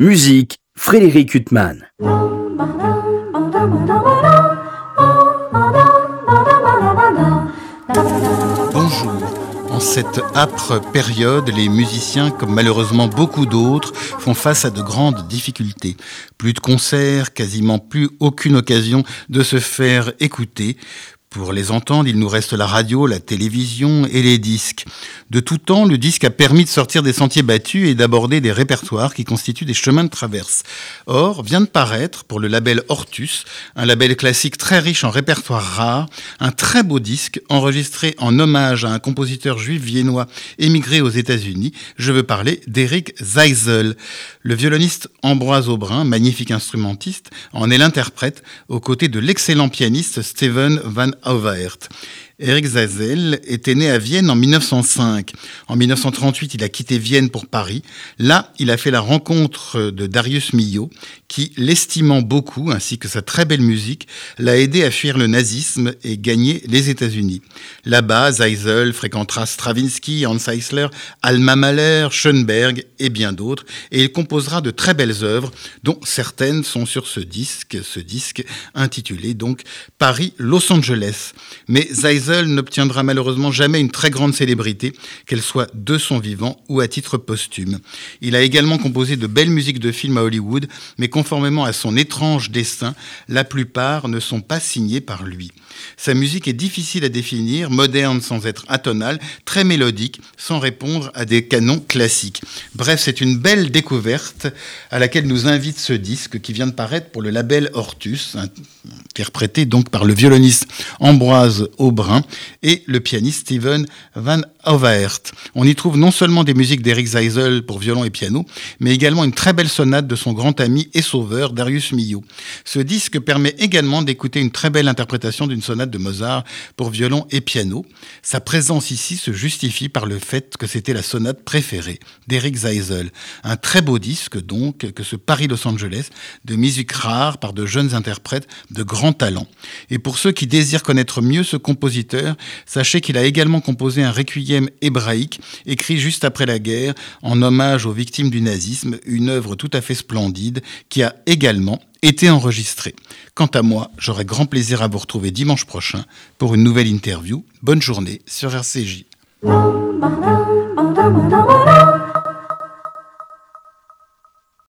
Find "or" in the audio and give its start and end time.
31.06-31.44